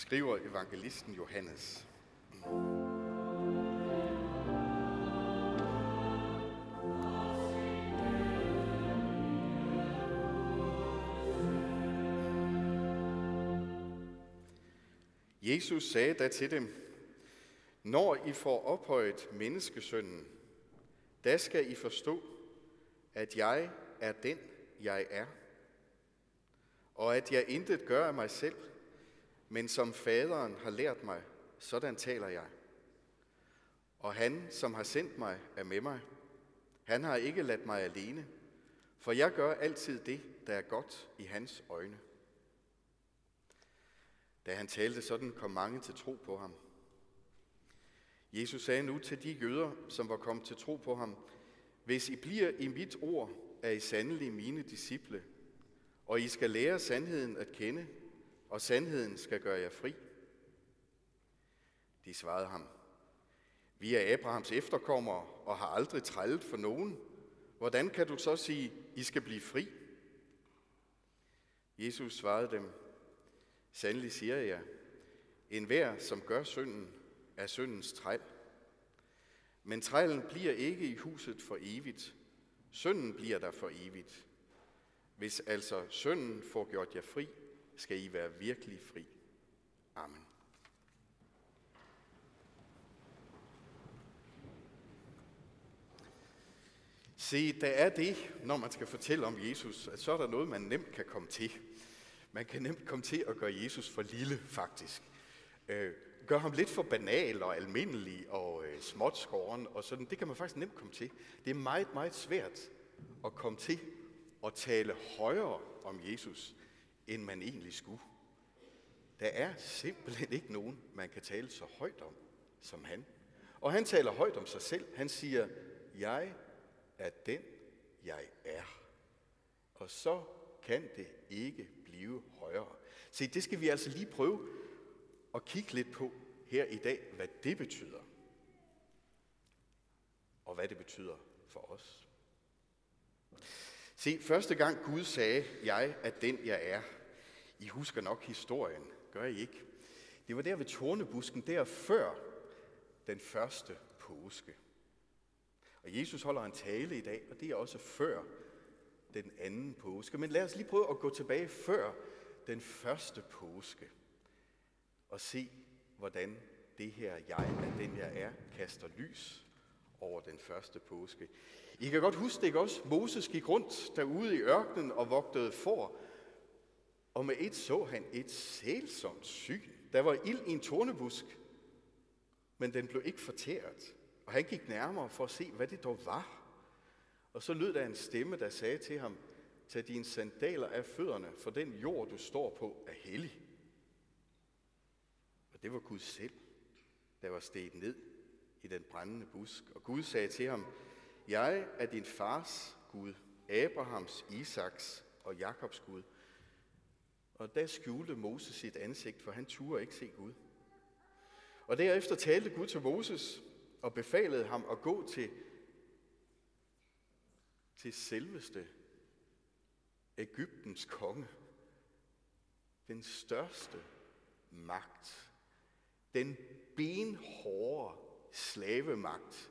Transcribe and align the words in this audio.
skriver 0.00 0.36
evangelisten 0.36 1.14
Johannes. 1.14 1.86
Jesus 15.42 15.90
sagde 15.90 16.14
da 16.14 16.28
til 16.28 16.50
dem, 16.50 16.74
når 17.82 18.26
I 18.26 18.32
får 18.32 18.64
ophøjet 18.64 19.28
menneskesønnen, 19.32 20.26
da 21.24 21.36
skal 21.36 21.70
I 21.70 21.74
forstå, 21.74 22.22
at 23.14 23.36
jeg 23.36 23.70
er 24.00 24.12
den, 24.12 24.38
jeg 24.80 25.06
er, 25.10 25.26
og 26.94 27.16
at 27.16 27.32
jeg 27.32 27.44
intet 27.48 27.84
gør 27.84 28.06
af 28.06 28.14
mig 28.14 28.30
selv, 28.30 28.54
men 29.52 29.68
som 29.68 29.92
faderen 29.92 30.54
har 30.54 30.70
lært 30.70 31.04
mig, 31.04 31.22
sådan 31.58 31.96
taler 31.96 32.28
jeg. 32.28 32.46
Og 33.98 34.14
han, 34.14 34.46
som 34.50 34.74
har 34.74 34.82
sendt 34.82 35.18
mig, 35.18 35.40
er 35.56 35.64
med 35.64 35.80
mig. 35.80 36.00
Han 36.84 37.04
har 37.04 37.16
ikke 37.16 37.42
ladt 37.42 37.66
mig 37.66 37.82
alene, 37.82 38.26
for 38.98 39.12
jeg 39.12 39.32
gør 39.32 39.54
altid 39.54 40.00
det, 40.00 40.20
der 40.46 40.54
er 40.54 40.62
godt 40.62 41.08
i 41.18 41.24
hans 41.24 41.64
øjne. 41.68 41.98
Da 44.46 44.54
han 44.54 44.66
talte 44.66 45.02
sådan, 45.02 45.32
kom 45.32 45.50
mange 45.50 45.80
til 45.80 45.94
tro 45.94 46.18
på 46.24 46.36
ham. 46.36 46.54
Jesus 48.32 48.64
sagde 48.64 48.82
nu 48.82 48.98
til 48.98 49.22
de 49.22 49.32
jøder, 49.32 49.70
som 49.88 50.08
var 50.08 50.16
kommet 50.16 50.44
til 50.44 50.56
tro 50.56 50.76
på 50.76 50.94
ham, 50.94 51.16
hvis 51.84 52.08
I 52.08 52.16
bliver 52.16 52.52
i 52.58 52.68
mit 52.68 52.96
ord, 53.02 53.30
er 53.62 53.70
I 53.70 53.80
sandelig 53.80 54.32
mine 54.32 54.62
disciple, 54.62 55.24
og 56.06 56.20
I 56.20 56.28
skal 56.28 56.50
lære 56.50 56.78
sandheden 56.78 57.36
at 57.36 57.52
kende, 57.52 57.86
og 58.50 58.60
sandheden 58.60 59.18
skal 59.18 59.40
gøre 59.40 59.60
jer 59.60 59.68
fri. 59.68 59.94
De 62.04 62.14
svarede 62.14 62.46
ham, 62.46 62.68
vi 63.78 63.94
er 63.94 64.12
Abrahams 64.14 64.52
efterkommere 64.52 65.26
og 65.44 65.58
har 65.58 65.66
aldrig 65.66 66.02
trællet 66.02 66.44
for 66.44 66.56
nogen. 66.56 67.00
Hvordan 67.58 67.90
kan 67.90 68.06
du 68.06 68.16
så 68.16 68.36
sige, 68.36 68.72
I 68.94 69.02
skal 69.02 69.22
blive 69.22 69.40
fri? 69.40 69.68
Jesus 71.78 72.16
svarede 72.16 72.50
dem, 72.50 72.72
Sandelig 73.72 74.12
siger 74.12 74.36
jeg, 74.36 74.62
en 75.50 75.64
hver, 75.64 75.98
som 75.98 76.20
gør 76.20 76.42
synden, 76.42 76.94
er 77.36 77.46
syndens 77.46 77.92
træl. 77.92 78.20
Men 79.64 79.80
trælen 79.80 80.22
bliver 80.30 80.52
ikke 80.52 80.86
i 80.86 80.96
huset 80.96 81.42
for 81.42 81.58
evigt. 81.60 82.14
Synden 82.70 83.14
bliver 83.14 83.38
der 83.38 83.50
for 83.50 83.70
evigt. 83.72 84.26
Hvis 85.16 85.40
altså 85.40 85.86
synden 85.88 86.42
får 86.42 86.70
gjort 86.70 86.94
jer 86.94 87.02
fri, 87.02 87.28
skal 87.80 88.02
I 88.02 88.12
være 88.12 88.32
virkelig 88.38 88.80
fri. 88.80 89.06
Amen. 89.96 90.18
Se, 97.16 97.60
der 97.60 97.66
er 97.66 97.88
det, 97.88 98.16
når 98.44 98.56
man 98.56 98.70
skal 98.70 98.86
fortælle 98.86 99.26
om 99.26 99.36
Jesus, 99.48 99.88
at 99.88 100.00
så 100.00 100.12
er 100.12 100.18
der 100.18 100.26
noget, 100.26 100.48
man 100.48 100.60
nemt 100.60 100.92
kan 100.92 101.04
komme 101.08 101.28
til. 101.28 101.52
Man 102.32 102.44
kan 102.44 102.62
nemt 102.62 102.86
komme 102.86 103.02
til 103.02 103.24
at 103.28 103.36
gøre 103.36 103.54
Jesus 103.62 103.88
for 103.88 104.02
lille, 104.02 104.38
faktisk. 104.38 105.02
Øh, 105.68 105.92
gør 106.26 106.38
ham 106.38 106.52
lidt 106.52 106.70
for 106.70 106.82
banal 106.82 107.42
og 107.42 107.56
almindelig 107.56 108.30
og 108.30 108.64
øh, 108.64 108.80
småtskåren 108.80 109.66
og 109.74 109.84
sådan. 109.84 110.04
Det 110.04 110.18
kan 110.18 110.26
man 110.26 110.36
faktisk 110.36 110.56
nemt 110.56 110.74
komme 110.74 110.92
til. 110.92 111.10
Det 111.44 111.50
er 111.50 111.54
meget, 111.54 111.94
meget 111.94 112.14
svært 112.14 112.60
at 113.24 113.34
komme 113.34 113.58
til 113.58 113.80
at 114.44 114.54
tale 114.54 114.94
højere 115.18 115.60
om 115.84 116.00
Jesus, 116.04 116.54
end 117.06 117.22
man 117.22 117.42
egentlig 117.42 117.74
skulle. 117.74 118.00
Der 119.20 119.26
er 119.26 119.56
simpelthen 119.56 120.32
ikke 120.32 120.52
nogen, 120.52 120.80
man 120.94 121.08
kan 121.08 121.22
tale 121.22 121.50
så 121.50 121.64
højt 121.64 122.00
om, 122.00 122.14
som 122.60 122.84
han. 122.84 123.06
Og 123.60 123.72
han 123.72 123.84
taler 123.84 124.12
højt 124.12 124.36
om 124.36 124.46
sig 124.46 124.62
selv. 124.62 124.96
Han 124.96 125.08
siger, 125.08 125.48
jeg 125.94 126.34
er 126.98 127.10
den, 127.26 127.40
jeg 128.04 128.28
er. 128.44 128.62
Og 129.74 129.90
så 129.90 130.24
kan 130.62 130.90
det 130.96 131.08
ikke 131.30 131.68
blive 131.84 132.22
højere. 132.38 132.76
Se, 133.10 133.26
det 133.26 133.42
skal 133.42 133.60
vi 133.60 133.68
altså 133.68 133.90
lige 133.90 134.06
prøve 134.06 134.48
at 135.34 135.44
kigge 135.44 135.72
lidt 135.72 135.92
på 135.92 136.12
her 136.46 136.64
i 136.64 136.76
dag, 136.76 137.00
hvad 137.16 137.28
det 137.42 137.58
betyder. 137.58 138.00
Og 140.44 140.54
hvad 140.54 140.68
det 140.68 140.78
betyder 140.78 141.16
for 141.46 141.70
os. 141.70 142.08
Se, 143.96 144.18
første 144.22 144.54
gang 144.54 144.84
Gud 144.84 145.04
sagde, 145.04 145.44
jeg 145.64 145.94
er 146.02 146.10
den, 146.10 146.46
jeg 146.46 146.60
er. 146.62 146.82
I 147.60 147.68
husker 147.68 148.00
nok 148.00 148.22
historien, 148.22 148.82
gør 149.10 149.24
I 149.24 149.40
ikke? 149.40 149.64
Det 150.26 150.36
var 150.36 150.42
der 150.42 150.56
ved 150.56 150.64
tornebusken, 150.64 151.40
der 151.40 151.64
før 151.64 152.14
den 153.06 153.20
første 153.20 153.76
påske. 153.98 154.54
Og 155.82 155.98
Jesus 155.98 156.22
holder 156.22 156.42
en 156.42 156.52
tale 156.52 156.98
i 156.98 157.00
dag, 157.00 157.22
og 157.30 157.40
det 157.40 157.50
er 157.50 157.54
også 157.54 157.78
før 157.78 158.22
den 159.14 159.30
anden 159.38 159.74
påske. 159.74 160.18
Men 160.18 160.30
lad 160.30 160.42
os 160.44 160.56
lige 160.56 160.68
prøve 160.68 160.90
at 160.90 160.98
gå 160.98 161.10
tilbage 161.10 161.48
før 161.48 161.92
den 162.46 162.60
første 162.60 163.22
påske 163.30 163.88
og 165.08 165.20
se, 165.20 165.50
hvordan 165.98 166.38
det 166.78 166.92
her 166.92 167.16
jeg 167.28 167.56
at 167.62 167.78
den 167.78 167.96
jeg 167.96 168.20
er, 168.20 168.30
kaster 168.56 168.88
lys 168.96 169.46
over 170.00 170.20
den 170.20 170.38
første 170.38 170.78
påske. 170.78 171.28
I 171.78 171.88
kan 171.88 172.00
godt 172.00 172.14
huske 172.14 172.40
det, 172.40 172.46
ikke 172.46 172.60
også? 172.60 172.80
Moses 172.84 173.28
gik 173.28 173.48
rundt 173.48 173.90
derude 173.96 174.36
i 174.36 174.40
ørkenen 174.40 174.92
og 174.92 175.10
vogtede 175.10 175.52
for, 175.52 175.96
og 177.14 177.26
med 177.26 177.34
et 177.38 177.56
så 177.56 177.84
han 177.84 178.04
et 178.12 178.30
sælsomt 178.30 179.26
syn. 179.26 179.70
Der 179.92 180.00
var 180.00 180.18
ild 180.24 180.40
i 180.46 180.50
en 180.50 180.60
tornebusk, 180.60 181.38
men 182.58 182.74
den 182.74 182.86
blev 182.86 183.02
ikke 183.04 183.20
fortæret. 183.20 183.94
Og 184.26 184.32
han 184.32 184.44
gik 184.44 184.68
nærmere 184.68 185.08
for 185.08 185.24
at 185.24 185.30
se, 185.30 185.50
hvad 185.50 185.66
det 185.66 185.84
dog 185.84 186.06
var. 186.06 186.36
Og 187.32 187.42
så 187.42 187.54
lød 187.54 187.74
der 187.74 187.86
en 187.86 187.94
stemme, 187.94 188.36
der 188.36 188.48
sagde 188.48 188.78
til 188.78 188.98
ham, 188.98 189.18
Tag 189.70 189.88
dine 189.88 190.04
sandaler 190.04 190.68
af 190.68 190.84
fødderne, 190.84 191.32
for 191.38 191.50
den 191.50 191.72
jord, 191.72 192.08
du 192.08 192.16
står 192.16 192.56
på, 192.58 192.76
er 192.86 192.92
hellig. 192.92 193.40
Og 195.52 195.62
det 195.62 195.72
var 195.72 195.78
Gud 195.78 195.98
selv, 195.98 196.32
der 197.22 197.30
var 197.30 197.40
steget 197.40 197.74
ned 197.74 197.94
i 198.62 198.68
den 198.68 198.82
brændende 198.90 199.26
busk. 199.26 199.64
Og 199.74 199.84
Gud 199.84 200.02
sagde 200.02 200.28
til 200.28 200.46
ham, 200.46 200.66
Jeg 201.28 201.66
er 201.78 201.86
din 201.86 202.04
fars 202.04 202.76
Gud, 202.88 203.14
Abrahams, 203.48 204.24
Isaks 204.30 205.04
og 205.24 205.36
Jakobs 205.36 205.80
Gud. 205.80 206.02
Og 207.40 207.54
der 207.54 207.66
skjulte 207.66 208.16
Moses 208.16 208.54
sit 208.54 208.76
ansigt, 208.76 209.22
for 209.22 209.32
han 209.32 209.46
turde 209.46 209.80
ikke 209.80 209.94
se 209.94 210.08
Gud. 210.08 210.32
Og 211.66 211.78
derefter 211.78 212.14
talte 212.14 212.50
Gud 212.50 212.66
til 212.66 212.80
Moses 212.80 213.42
og 213.82 213.94
befalede 213.94 214.44
ham 214.44 214.64
at 214.70 214.80
gå 214.82 215.08
til, 215.08 215.30
til 217.76 217.92
selveste 217.92 218.68
Ægyptens 220.18 220.84
konge. 220.84 221.28
Den 222.88 223.02
største 223.02 223.82
magt. 224.50 225.32
Den 226.14 226.36
benhårde 226.76 227.98
slavemagt, 228.32 229.50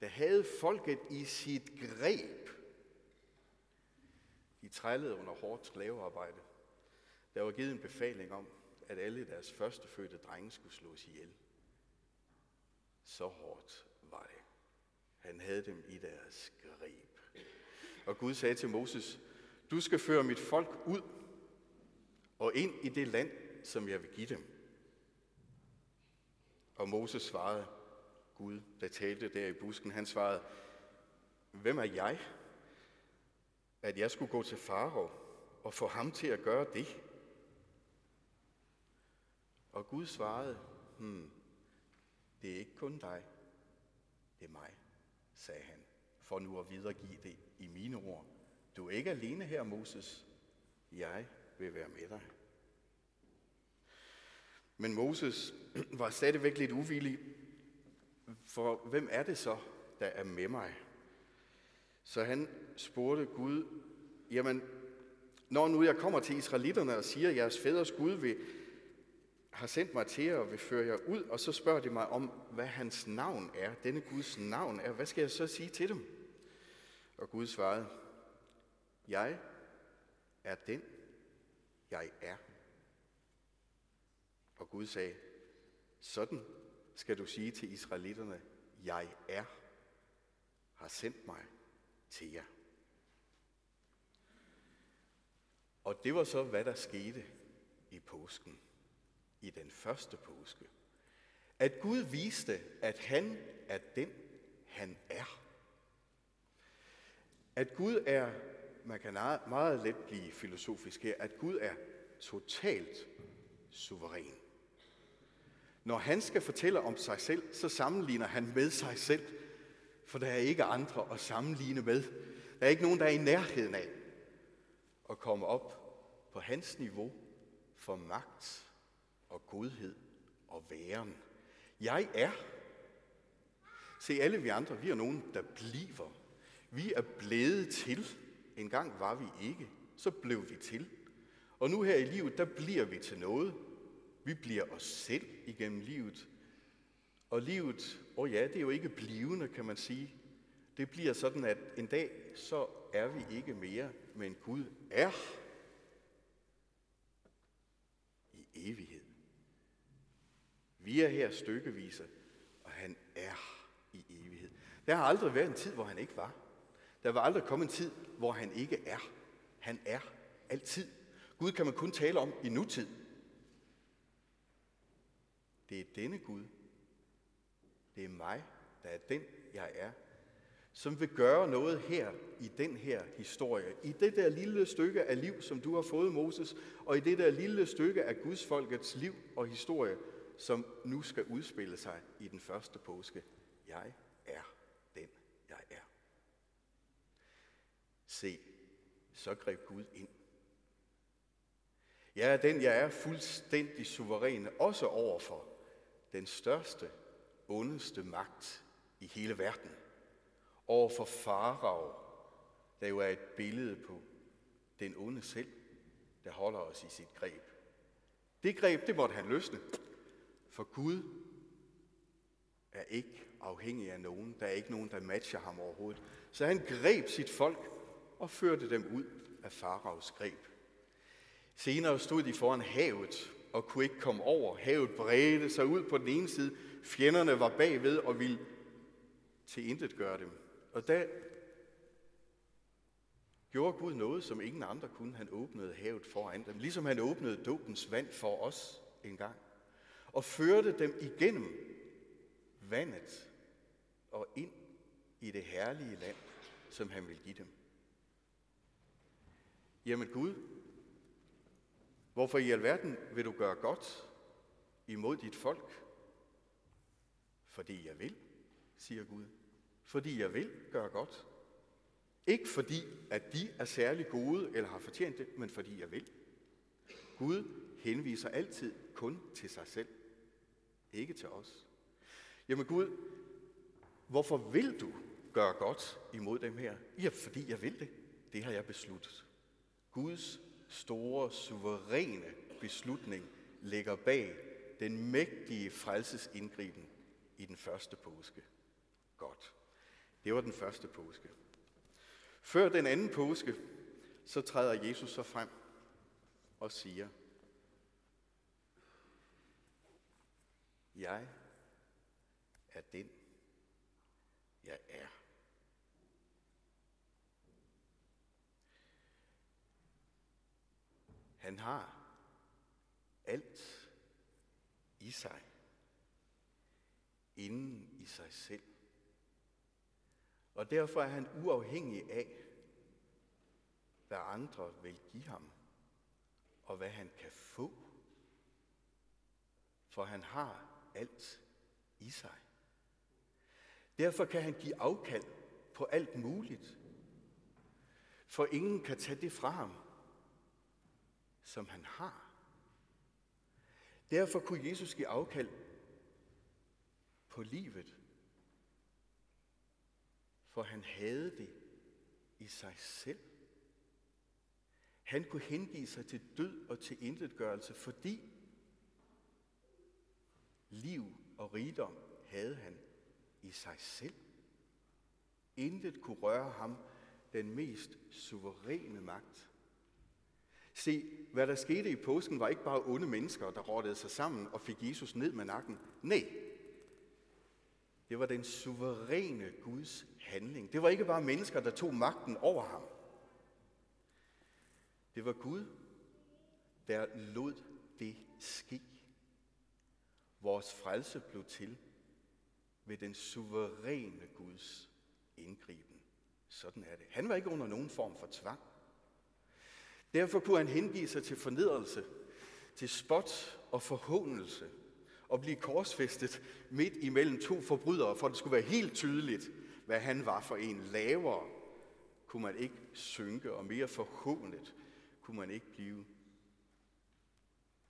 der 0.00 0.08
havde 0.08 0.44
folket 0.60 0.98
i 1.10 1.24
sit 1.24 1.70
greb. 1.80 2.48
De 4.60 4.68
trællede 4.68 5.14
under 5.14 5.32
hårdt 5.32 5.66
slavearbejde. 5.66 6.40
Der 7.38 7.44
var 7.44 7.52
givet 7.52 7.70
en 7.70 7.78
befaling 7.78 8.32
om, 8.32 8.46
at 8.88 8.98
alle 8.98 9.26
deres 9.26 9.52
førstefødte 9.52 10.16
drenge 10.16 10.50
skulle 10.50 10.74
slås 10.74 11.06
ihjel. 11.06 11.28
Så 13.04 13.26
hårdt 13.26 13.86
var 14.10 14.22
det. 14.22 14.42
Han 15.18 15.40
havde 15.40 15.62
dem 15.62 15.84
i 15.88 15.98
deres 15.98 16.52
greb. 16.62 17.44
Og 18.06 18.18
Gud 18.18 18.34
sagde 18.34 18.54
til 18.54 18.68
Moses, 18.68 19.20
du 19.70 19.80
skal 19.80 19.98
føre 19.98 20.24
mit 20.24 20.38
folk 20.38 20.68
ud 20.86 21.02
og 22.38 22.54
ind 22.54 22.84
i 22.84 22.88
det 22.88 23.08
land, 23.08 23.30
som 23.64 23.88
jeg 23.88 24.02
vil 24.02 24.10
give 24.10 24.26
dem. 24.26 24.44
Og 26.76 26.88
Moses 26.88 27.22
svarede, 27.22 27.66
Gud, 28.34 28.60
der 28.80 28.88
talte 28.88 29.28
der 29.28 29.46
i 29.46 29.52
busken, 29.52 29.90
han 29.90 30.06
svarede, 30.06 30.42
hvem 31.50 31.78
er 31.78 31.84
jeg, 31.84 32.18
at 33.82 33.98
jeg 33.98 34.10
skulle 34.10 34.30
gå 34.30 34.42
til 34.42 34.56
Farao 34.58 35.10
og 35.64 35.74
få 35.74 35.86
ham 35.86 36.12
til 36.12 36.26
at 36.26 36.42
gøre 36.42 36.66
det? 36.74 37.02
Og 39.78 39.88
Gud 39.88 40.06
svarede, 40.06 40.58
hmm, 40.98 41.30
det 42.42 42.52
er 42.52 42.58
ikke 42.58 42.76
kun 42.76 42.98
dig, 42.98 43.22
det 44.40 44.46
er 44.46 44.52
mig, 44.52 44.70
sagde 45.34 45.62
han, 45.62 45.78
for 46.22 46.38
nu 46.38 46.60
at 46.60 46.70
videregive 46.70 47.18
det 47.22 47.36
i 47.58 47.66
mine 47.66 47.96
ord. 47.96 48.26
Du 48.76 48.86
er 48.86 48.90
ikke 48.90 49.10
alene 49.10 49.44
her, 49.44 49.62
Moses. 49.62 50.26
Jeg 50.92 51.26
vil 51.58 51.74
være 51.74 51.88
med 51.88 52.08
dig. 52.08 52.20
Men 54.76 54.94
Moses 54.94 55.54
var 56.00 56.10
stadigvæk 56.10 56.58
lidt 56.58 56.72
uvillig, 56.72 57.18
for 58.46 58.76
hvem 58.76 59.08
er 59.10 59.22
det 59.22 59.38
så, 59.38 59.56
der 59.98 60.06
er 60.06 60.24
med 60.24 60.48
mig? 60.48 60.74
Så 62.02 62.24
han 62.24 62.48
spurgte 62.76 63.26
Gud, 63.26 63.82
jamen, 64.30 64.62
når 65.48 65.68
nu 65.68 65.82
jeg 65.82 65.96
kommer 65.96 66.20
til 66.20 66.36
israelitterne 66.36 66.96
og 66.96 67.04
siger, 67.04 67.28
at 67.28 67.36
jeres 67.36 67.60
fædres 67.60 67.92
Gud 67.92 68.12
vil 68.12 68.36
har 69.58 69.66
sendt 69.66 69.94
mig 69.94 70.06
til 70.06 70.24
jer 70.24 70.36
og 70.36 70.50
vil 70.50 70.58
føre 70.58 70.86
jer 70.86 70.96
ud, 70.96 71.22
og 71.22 71.40
så 71.40 71.52
spørger 71.52 71.80
de 71.80 71.90
mig 71.90 72.08
om, 72.08 72.26
hvad 72.50 72.66
hans 72.66 73.06
navn 73.06 73.50
er, 73.54 73.74
denne 73.74 74.00
Guds 74.00 74.38
navn 74.38 74.80
er. 74.80 74.92
Hvad 74.92 75.06
skal 75.06 75.20
jeg 75.20 75.30
så 75.30 75.46
sige 75.46 75.68
til 75.68 75.88
dem? 75.88 76.28
Og 77.16 77.30
Gud 77.30 77.46
svarede, 77.46 77.88
jeg 79.08 79.38
er 80.44 80.54
den, 80.54 80.82
jeg 81.90 82.10
er. 82.20 82.36
Og 84.56 84.70
Gud 84.70 84.86
sagde, 84.86 85.14
sådan 86.00 86.44
skal 86.94 87.18
du 87.18 87.26
sige 87.26 87.50
til 87.50 87.72
israelitterne, 87.72 88.42
jeg 88.84 89.08
er, 89.28 89.44
har 90.74 90.88
sendt 90.88 91.26
mig 91.26 91.44
til 92.10 92.32
jer. 92.32 92.44
Og 95.84 96.04
det 96.04 96.14
var 96.14 96.24
så, 96.24 96.42
hvad 96.42 96.64
der 96.64 96.74
skete 96.74 97.24
i 97.90 97.98
påsken, 97.98 98.60
i 99.40 99.50
den 99.50 99.70
første 99.70 100.16
påske. 100.16 100.64
At 101.58 101.80
Gud 101.80 101.98
viste, 101.98 102.60
at 102.82 102.98
han 102.98 103.38
er 103.68 103.78
den, 103.94 104.08
han 104.66 104.96
er. 105.10 105.40
At 107.56 107.74
Gud 107.74 108.02
er, 108.06 108.30
man 108.84 109.00
kan 109.00 109.12
meget 109.48 109.80
let 109.84 109.96
blive 109.96 110.32
filosofisk 110.32 111.02
her, 111.02 111.14
at 111.18 111.38
Gud 111.38 111.58
er 111.60 111.74
totalt 112.20 113.08
suveræn. 113.70 114.34
Når 115.84 115.98
han 115.98 116.20
skal 116.20 116.40
fortælle 116.40 116.80
om 116.80 116.96
sig 116.96 117.20
selv, 117.20 117.54
så 117.54 117.68
sammenligner 117.68 118.26
han 118.26 118.52
med 118.54 118.70
sig 118.70 118.98
selv, 118.98 119.26
for 120.06 120.18
der 120.18 120.26
er 120.26 120.36
ikke 120.36 120.64
andre 120.64 121.12
at 121.12 121.20
sammenligne 121.20 121.82
med. 121.82 122.02
Der 122.60 122.66
er 122.66 122.70
ikke 122.70 122.82
nogen, 122.82 122.98
der 122.98 123.04
er 123.04 123.10
i 123.10 123.18
nærheden 123.18 123.74
af 123.74 123.88
at 125.10 125.18
komme 125.18 125.46
op 125.46 125.78
på 126.32 126.40
hans 126.40 126.78
niveau 126.78 127.12
for 127.76 127.96
magt 127.96 128.67
og 129.30 129.46
godhed 129.46 129.94
og 130.48 130.64
væren. 130.70 131.14
Jeg 131.80 132.08
er. 132.14 132.30
Se, 134.00 134.12
alle 134.12 134.42
vi 134.42 134.48
andre, 134.48 134.80
vi 134.80 134.90
er 134.90 134.94
nogen, 134.94 135.24
der 135.34 135.42
bliver. 135.42 136.12
Vi 136.70 136.92
er 136.96 137.02
blevet 137.02 137.68
til. 137.74 138.06
En 138.56 138.70
gang 138.70 139.00
var 139.00 139.14
vi 139.14 139.48
ikke, 139.48 139.68
så 139.96 140.10
blev 140.10 140.50
vi 140.50 140.56
til. 140.56 140.88
Og 141.58 141.70
nu 141.70 141.82
her 141.82 141.94
i 141.94 142.04
livet, 142.04 142.38
der 142.38 142.44
bliver 142.44 142.84
vi 142.84 142.98
til 142.98 143.18
noget. 143.18 143.54
Vi 144.24 144.34
bliver 144.34 144.64
os 144.72 144.82
selv 144.82 145.24
igennem 145.46 145.80
livet. 145.80 146.28
Og 147.30 147.42
livet, 147.42 148.00
åh 148.16 148.22
oh 148.22 148.32
ja, 148.32 148.42
det 148.42 148.56
er 148.56 148.60
jo 148.60 148.70
ikke 148.70 148.88
blivende, 148.88 149.48
kan 149.48 149.64
man 149.64 149.76
sige. 149.76 150.14
Det 150.76 150.90
bliver 150.90 151.12
sådan, 151.12 151.44
at 151.44 151.58
en 151.76 151.86
dag, 151.86 152.10
så 152.34 152.66
er 152.92 153.08
vi 153.08 153.36
ikke 153.36 153.54
mere, 153.54 153.90
men 154.14 154.36
Gud 154.42 154.64
er 154.90 155.10
i 158.32 158.46
evighed. 158.54 158.97
Vi 160.88 161.00
er 161.00 161.08
her 161.08 161.30
stykkevise, 161.30 162.04
og 162.64 162.70
han 162.70 162.96
er 163.14 163.64
i 163.92 164.04
evighed. 164.10 164.50
Der 164.86 164.94
har 164.94 165.04
aldrig 165.04 165.34
været 165.34 165.46
en 165.46 165.54
tid, 165.54 165.74
hvor 165.74 165.84
han 165.84 165.98
ikke 165.98 166.16
var. 166.16 166.34
Der 167.02 167.12
var 167.12 167.20
aldrig 167.20 167.42
kommet 167.42 167.66
en 167.66 167.72
tid, 167.72 167.90
hvor 168.18 168.32
han 168.32 168.52
ikke 168.52 168.86
er. 168.86 168.98
Han 169.58 169.80
er 169.86 170.00
altid. 170.48 170.86
Gud 171.38 171.52
kan 171.52 171.64
man 171.64 171.74
kun 171.74 171.90
tale 171.90 172.18
om 172.18 172.32
i 172.44 172.48
nutid. 172.48 172.86
Det 175.68 175.80
er 175.80 175.84
denne 175.96 176.18
Gud. 176.18 176.42
Det 177.96 178.04
er 178.04 178.08
mig, 178.08 178.44
der 178.82 178.88
er 178.88 178.98
den, 179.08 179.22
jeg 179.54 179.70
er, 179.74 179.90
som 180.72 181.00
vil 181.00 181.08
gøre 181.08 181.48
noget 181.48 181.80
her 181.80 182.12
i 182.40 182.50
den 182.58 182.76
her 182.76 183.02
historie. 183.16 183.74
I 183.82 183.92
det 183.92 184.16
der 184.16 184.28
lille 184.28 184.66
stykke 184.66 185.04
af 185.04 185.20
liv, 185.20 185.42
som 185.42 185.60
du 185.60 185.74
har 185.74 185.82
fået, 185.82 186.12
Moses, 186.12 186.56
og 186.86 186.96
i 186.96 187.00
det 187.00 187.18
der 187.18 187.30
lille 187.30 187.66
stykke 187.66 188.04
af 188.04 188.20
Guds 188.22 188.46
folkets 188.46 188.96
liv 188.96 189.14
og 189.36 189.46
historie, 189.46 189.96
som 190.38 190.66
nu 190.84 191.02
skal 191.02 191.24
udspille 191.24 191.76
sig 191.76 192.02
i 192.18 192.28
den 192.28 192.40
første 192.40 192.78
påske. 192.78 193.24
Jeg 193.68 193.94
er 194.26 194.42
den, 194.94 195.08
jeg 195.48 195.60
er. 195.70 195.82
Se, 198.06 198.38
så 199.12 199.34
greb 199.34 199.66
Gud 199.66 199.84
ind. 199.92 200.08
Jeg 202.16 202.32
er 202.32 202.36
den, 202.36 202.62
jeg 202.62 202.78
er 202.78 202.88
fuldstændig 202.88 203.86
suveræn, 203.86 204.48
også 204.58 204.86
overfor 204.86 205.48
den 206.12 206.26
største, 206.26 206.90
ondeste 207.48 208.02
magt 208.02 208.64
i 209.00 209.06
hele 209.06 209.38
verden. 209.38 209.70
Overfor 210.66 211.04
farao, 211.04 211.94
der 212.80 212.88
jo 212.88 212.98
er 212.98 213.08
et 213.08 213.18
billede 213.36 213.76
på 213.76 214.02
den 214.80 214.94
onde 214.96 215.22
selv, 215.22 215.52
der 216.24 216.30
holder 216.30 216.58
os 216.58 216.84
i 216.84 216.88
sit 216.88 217.14
greb. 217.14 217.42
Det 218.42 218.56
greb, 218.56 218.86
det 218.86 218.96
måtte 218.96 219.14
han 219.14 219.28
løsne, 219.28 219.58
for 220.58 220.64
Gud 220.64 221.02
er 222.72 222.82
ikke 222.82 223.26
afhængig 223.40 223.92
af 223.92 224.00
nogen. 224.00 224.36
Der 224.40 224.46
er 224.46 224.50
ikke 224.50 224.70
nogen, 224.70 224.90
der 224.90 225.00
matcher 225.00 225.40
ham 225.40 225.60
overhovedet. 225.60 226.02
Så 226.32 226.46
han 226.46 226.58
greb 226.58 227.08
sit 227.08 227.30
folk 227.30 227.70
og 228.18 228.30
førte 228.30 228.70
dem 228.70 228.86
ud 228.94 229.04
af 229.42 229.52
faraos 229.52 230.10
greb. 230.10 230.46
Senere 231.56 231.98
stod 231.98 232.22
de 232.22 232.32
foran 232.32 232.60
havet 232.60 233.32
og 233.52 233.64
kunne 233.66 233.84
ikke 233.84 234.00
komme 234.00 234.22
over. 234.22 234.56
Havet 234.56 234.90
bredte 234.90 235.50
sig 235.50 235.66
ud 235.66 235.84
på 235.84 235.98
den 235.98 236.08
ene 236.08 236.28
side. 236.28 236.56
Fjenderne 236.84 237.40
var 237.40 237.48
bagved 237.58 237.98
og 237.98 238.18
ville 238.18 238.38
til 239.46 239.70
intet 239.70 239.96
gøre 239.96 240.18
dem. 240.18 240.30
Og 240.72 240.88
da 240.88 241.06
gjorde 243.50 243.78
Gud 243.78 243.94
noget, 243.94 244.24
som 244.24 244.40
ingen 244.40 244.62
andre 244.62 244.88
kunne. 244.88 245.16
Han 245.16 245.28
åbnede 245.30 245.74
havet 245.74 246.06
foran 246.06 246.44
dem, 246.46 246.58
ligesom 246.58 246.84
han 246.84 246.98
åbnede 247.00 247.44
dåbens 247.44 247.90
vand 247.90 248.12
for 248.12 248.42
os 248.42 248.82
engang. 249.04 249.34
Og 250.12 250.24
førte 250.24 250.78
dem 250.78 250.98
igennem 251.00 251.68
vandet 252.60 253.30
og 254.10 254.26
ind 254.36 254.52
i 255.20 255.30
det 255.30 255.42
herlige 255.42 255.96
land, 255.96 256.16
som 256.70 256.90
han 256.90 257.08
vil 257.08 257.18
give 257.18 257.34
dem. 257.34 257.46
Jamen 259.86 260.08
Gud, 260.08 260.34
hvorfor 262.14 262.38
i 262.38 262.50
alverden 262.50 262.96
vil 263.14 263.24
du 263.24 263.32
gøre 263.32 263.54
godt 263.54 264.08
imod 264.86 265.16
dit 265.16 265.36
folk? 265.36 265.84
Fordi 267.48 267.86
jeg 267.86 267.98
vil, 267.98 268.16
siger 268.76 269.04
Gud. 269.04 269.24
Fordi 269.84 270.20
jeg 270.20 270.34
vil 270.34 270.50
gøre 270.72 270.88
godt. 270.88 271.26
Ikke 272.26 272.48
fordi, 272.48 272.82
at 273.10 273.32
de 273.32 273.50
er 273.58 273.64
særlig 273.64 274.08
gode 274.08 274.56
eller 274.56 274.68
har 274.68 274.78
fortjent 274.78 275.18
det, 275.18 275.38
men 275.38 275.48
fordi 275.48 275.80
jeg 275.80 275.90
vil. 275.92 276.10
Gud 277.16 277.44
henviser 277.78 278.28
altid 278.28 278.74
kun 278.94 279.20
til 279.34 279.50
sig 279.50 279.66
selv, 279.66 279.88
ikke 280.92 281.14
til 281.14 281.28
os. 281.28 281.66
Jamen 282.48 282.66
Gud, 282.66 282.96
hvorfor 284.06 284.36
vil 284.36 284.80
du 284.80 284.92
gøre 285.32 285.52
godt 285.52 285.98
imod 286.12 286.38
dem 286.38 286.56
her? 286.56 286.76
Ja, 286.98 287.08
fordi 287.08 287.50
jeg 287.50 287.62
vil 287.62 287.80
det. 287.80 287.88
Det 288.32 288.44
har 288.44 288.52
jeg 288.52 288.66
besluttet. 288.66 289.24
Guds 289.92 290.40
store, 290.68 291.32
suveræne 291.32 292.34
beslutning 292.60 293.30
ligger 293.62 293.96
bag 293.96 294.36
den 294.80 295.10
mægtige 295.10 295.70
frelsesindgriben 295.70 296.88
i 297.38 297.46
den 297.46 297.56
første 297.56 297.96
påske. 297.96 298.42
Godt. 299.16 299.52
Det 300.24 300.34
var 300.34 300.40
den 300.40 300.52
første 300.52 300.88
påske. 300.88 301.28
Før 302.42 302.68
den 302.68 302.86
anden 302.86 303.08
påske, 303.08 303.54
så 304.24 304.40
træder 304.40 304.82
Jesus 304.84 305.10
så 305.10 305.22
frem 305.22 305.48
og 306.60 306.72
siger, 306.72 307.08
Jeg 310.98 311.28
er 312.72 312.80
den, 312.80 313.10
jeg 314.64 314.80
er. 314.88 315.08
Han 321.38 321.58
har 321.58 322.14
alt 323.24 323.90
i 324.98 325.10
sig, 325.10 325.42
inden 327.36 327.88
i 327.92 328.06
sig 328.06 328.32
selv. 328.32 328.62
Og 330.54 330.70
derfor 330.70 331.02
er 331.02 331.08
han 331.08 331.44
uafhængig 331.44 332.10
af, 332.12 332.44
hvad 334.08 334.18
andre 334.18 334.82
vil 334.82 334.98
give 335.12 335.24
ham, 335.24 335.50
og 336.64 336.76
hvad 336.76 336.90
han 336.90 337.10
kan 337.18 337.32
få. 337.32 337.72
For 339.88 340.04
han 340.04 340.22
har 340.22 340.77
alt 340.98 341.40
i 341.98 342.10
sig. 342.10 342.38
Derfor 343.98 344.24
kan 344.24 344.42
han 344.42 344.52
give 344.52 344.80
afkald 344.80 345.24
på 345.74 345.84
alt 345.84 346.16
muligt. 346.16 346.78
For 348.26 348.48
ingen 348.52 348.82
kan 348.82 348.98
tage 348.98 349.20
det 349.20 349.32
fra 349.32 349.50
ham, 349.50 349.72
som 351.42 351.66
han 351.66 351.84
har. 351.84 352.30
Derfor 354.10 354.40
kunne 354.40 354.68
Jesus 354.68 354.94
give 354.94 355.08
afkald 355.08 355.48
på 357.28 357.42
livet. 357.42 357.96
For 360.48 360.62
han 360.62 360.84
havde 360.84 361.30
det 361.30 361.50
i 362.38 362.46
sig 362.46 362.74
selv. 362.78 363.18
Han 365.02 365.24
kunne 365.30 365.42
hengive 365.42 365.86
sig 365.86 366.06
til 366.06 366.20
død 366.36 366.68
og 366.68 366.80
til 366.80 366.96
intetgørelse, 367.00 367.74
fordi 367.74 368.37
liv 370.70 371.04
og 371.38 371.54
rigdom 371.54 371.92
havde 372.26 372.54
han 372.54 372.78
i 373.42 373.50
sig 373.50 373.74
selv. 373.78 374.14
Intet 375.56 376.00
kunne 376.00 376.16
røre 376.22 376.50
ham 376.50 376.76
den 377.32 377.54
mest 377.54 377.98
suveræne 378.10 379.00
magt. 379.00 379.50
Se, 380.74 381.10
hvad 381.32 381.46
der 381.46 381.54
skete 381.54 381.90
i 381.90 381.96
påsken 381.96 382.40
var 382.40 382.48
ikke 382.48 382.64
bare 382.64 382.82
onde 382.84 383.06
mennesker, 383.06 383.50
der 383.50 383.60
rådede 383.60 383.94
sig 383.94 384.10
sammen 384.10 384.48
og 384.52 384.60
fik 384.60 384.82
Jesus 384.82 385.16
ned 385.16 385.32
med 385.32 385.44
nakken. 385.44 385.78
Nej, 386.02 386.28
det 388.08 388.18
var 388.18 388.26
den 388.26 388.44
suveræne 388.44 389.52
Guds 389.62 390.06
handling. 390.20 390.72
Det 390.72 390.82
var 390.82 390.88
ikke 390.88 391.04
bare 391.04 391.22
mennesker, 391.22 391.60
der 391.60 391.70
tog 391.70 391.94
magten 391.94 392.36
over 392.36 392.64
ham. 392.64 392.82
Det 395.14 395.24
var 395.24 395.32
Gud, 395.32 395.66
der 396.88 397.06
lod 397.16 397.54
det 397.98 398.16
ske. 398.38 398.82
Vores 400.40 400.74
frelse 400.74 401.20
blev 401.30 401.44
til 401.44 401.76
ved 402.84 402.96
den 402.96 403.14
suveræne 403.14 404.26
Guds 404.34 404.90
indgriben. 405.36 406.00
Sådan 406.48 406.84
er 406.84 406.96
det. 406.96 407.06
Han 407.10 407.28
var 407.28 407.34
ikke 407.34 407.50
under 407.50 407.66
nogen 407.66 407.88
form 407.88 408.16
for 408.18 408.28
tvang. 408.30 408.60
Derfor 410.14 410.40
kunne 410.40 410.56
han 410.58 410.68
hengive 410.68 411.08
sig 411.08 411.22
til 411.22 411.36
fornedrelse, 411.36 412.04
til 412.76 412.88
spot 412.88 413.60
og 413.72 413.82
forhåndelse, 413.82 414.70
og 415.28 415.40
blive 415.40 415.56
korsfæstet 415.56 416.42
midt 416.70 416.94
imellem 416.94 417.40
to 417.40 417.60
forbrydere, 417.60 418.16
for 418.16 418.28
det 418.28 418.36
skulle 418.36 418.52
være 418.52 418.62
helt 418.62 418.94
tydeligt, 418.94 419.50
hvad 419.86 420.00
han 420.00 420.26
var 420.26 420.40
for 420.40 420.56
en. 420.56 420.84
Lavere 420.84 421.48
kunne 422.26 422.42
man 422.42 422.56
ikke 422.56 422.74
synke, 422.92 423.52
og 423.52 423.64
mere 423.64 423.88
forhånet 423.88 424.74
kunne 425.20 425.36
man 425.36 425.50
ikke 425.50 425.66
blive. 425.72 426.04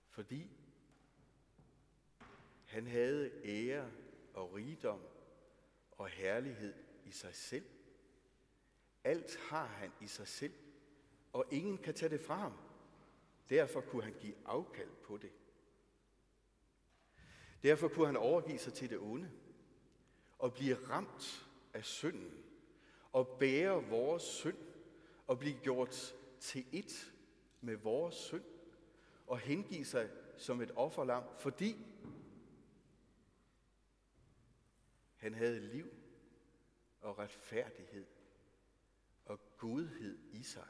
Fordi 0.09 0.49
han 2.69 2.87
havde 2.87 3.31
ære 3.43 3.91
og 4.33 4.53
rigdom 4.53 5.01
og 5.91 6.07
herlighed 6.07 6.73
i 7.05 7.11
sig 7.11 7.35
selv. 7.35 7.65
Alt 9.03 9.37
har 9.37 9.65
han 9.65 9.91
i 10.01 10.07
sig 10.07 10.27
selv, 10.27 10.53
og 11.33 11.45
ingen 11.51 11.77
kan 11.77 11.93
tage 11.93 12.09
det 12.09 12.21
fra 12.21 12.35
ham. 12.35 12.53
Derfor 13.49 13.81
kunne 13.81 14.03
han 14.03 14.15
give 14.19 14.35
afkald 14.45 14.89
på 15.03 15.17
det. 15.17 15.31
Derfor 17.63 17.87
kunne 17.87 18.05
han 18.05 18.17
overgive 18.17 18.59
sig 18.59 18.73
til 18.73 18.89
det 18.89 18.99
onde 18.99 19.31
og 20.37 20.53
blive 20.53 20.75
ramt 20.75 21.49
af 21.73 21.85
synden 21.85 22.43
og 23.11 23.37
bære 23.39 23.83
vores 23.83 24.23
synd 24.23 24.57
og 25.27 25.39
blive 25.39 25.59
gjort 25.63 26.15
til 26.39 26.65
et 26.71 27.13
med 27.61 27.75
vores 27.75 28.15
synd 28.15 28.43
og 29.27 29.39
hengive 29.39 29.85
sig 29.85 30.09
som 30.37 30.61
et 30.61 30.71
offerlam, 30.75 31.23
fordi 31.37 31.85
han 35.19 35.33
havde 35.33 35.59
liv 35.59 35.93
og 37.01 37.19
retfærdighed 37.19 38.05
og 39.25 39.39
godhed 39.57 40.19
i 40.31 40.43
sig, 40.43 40.67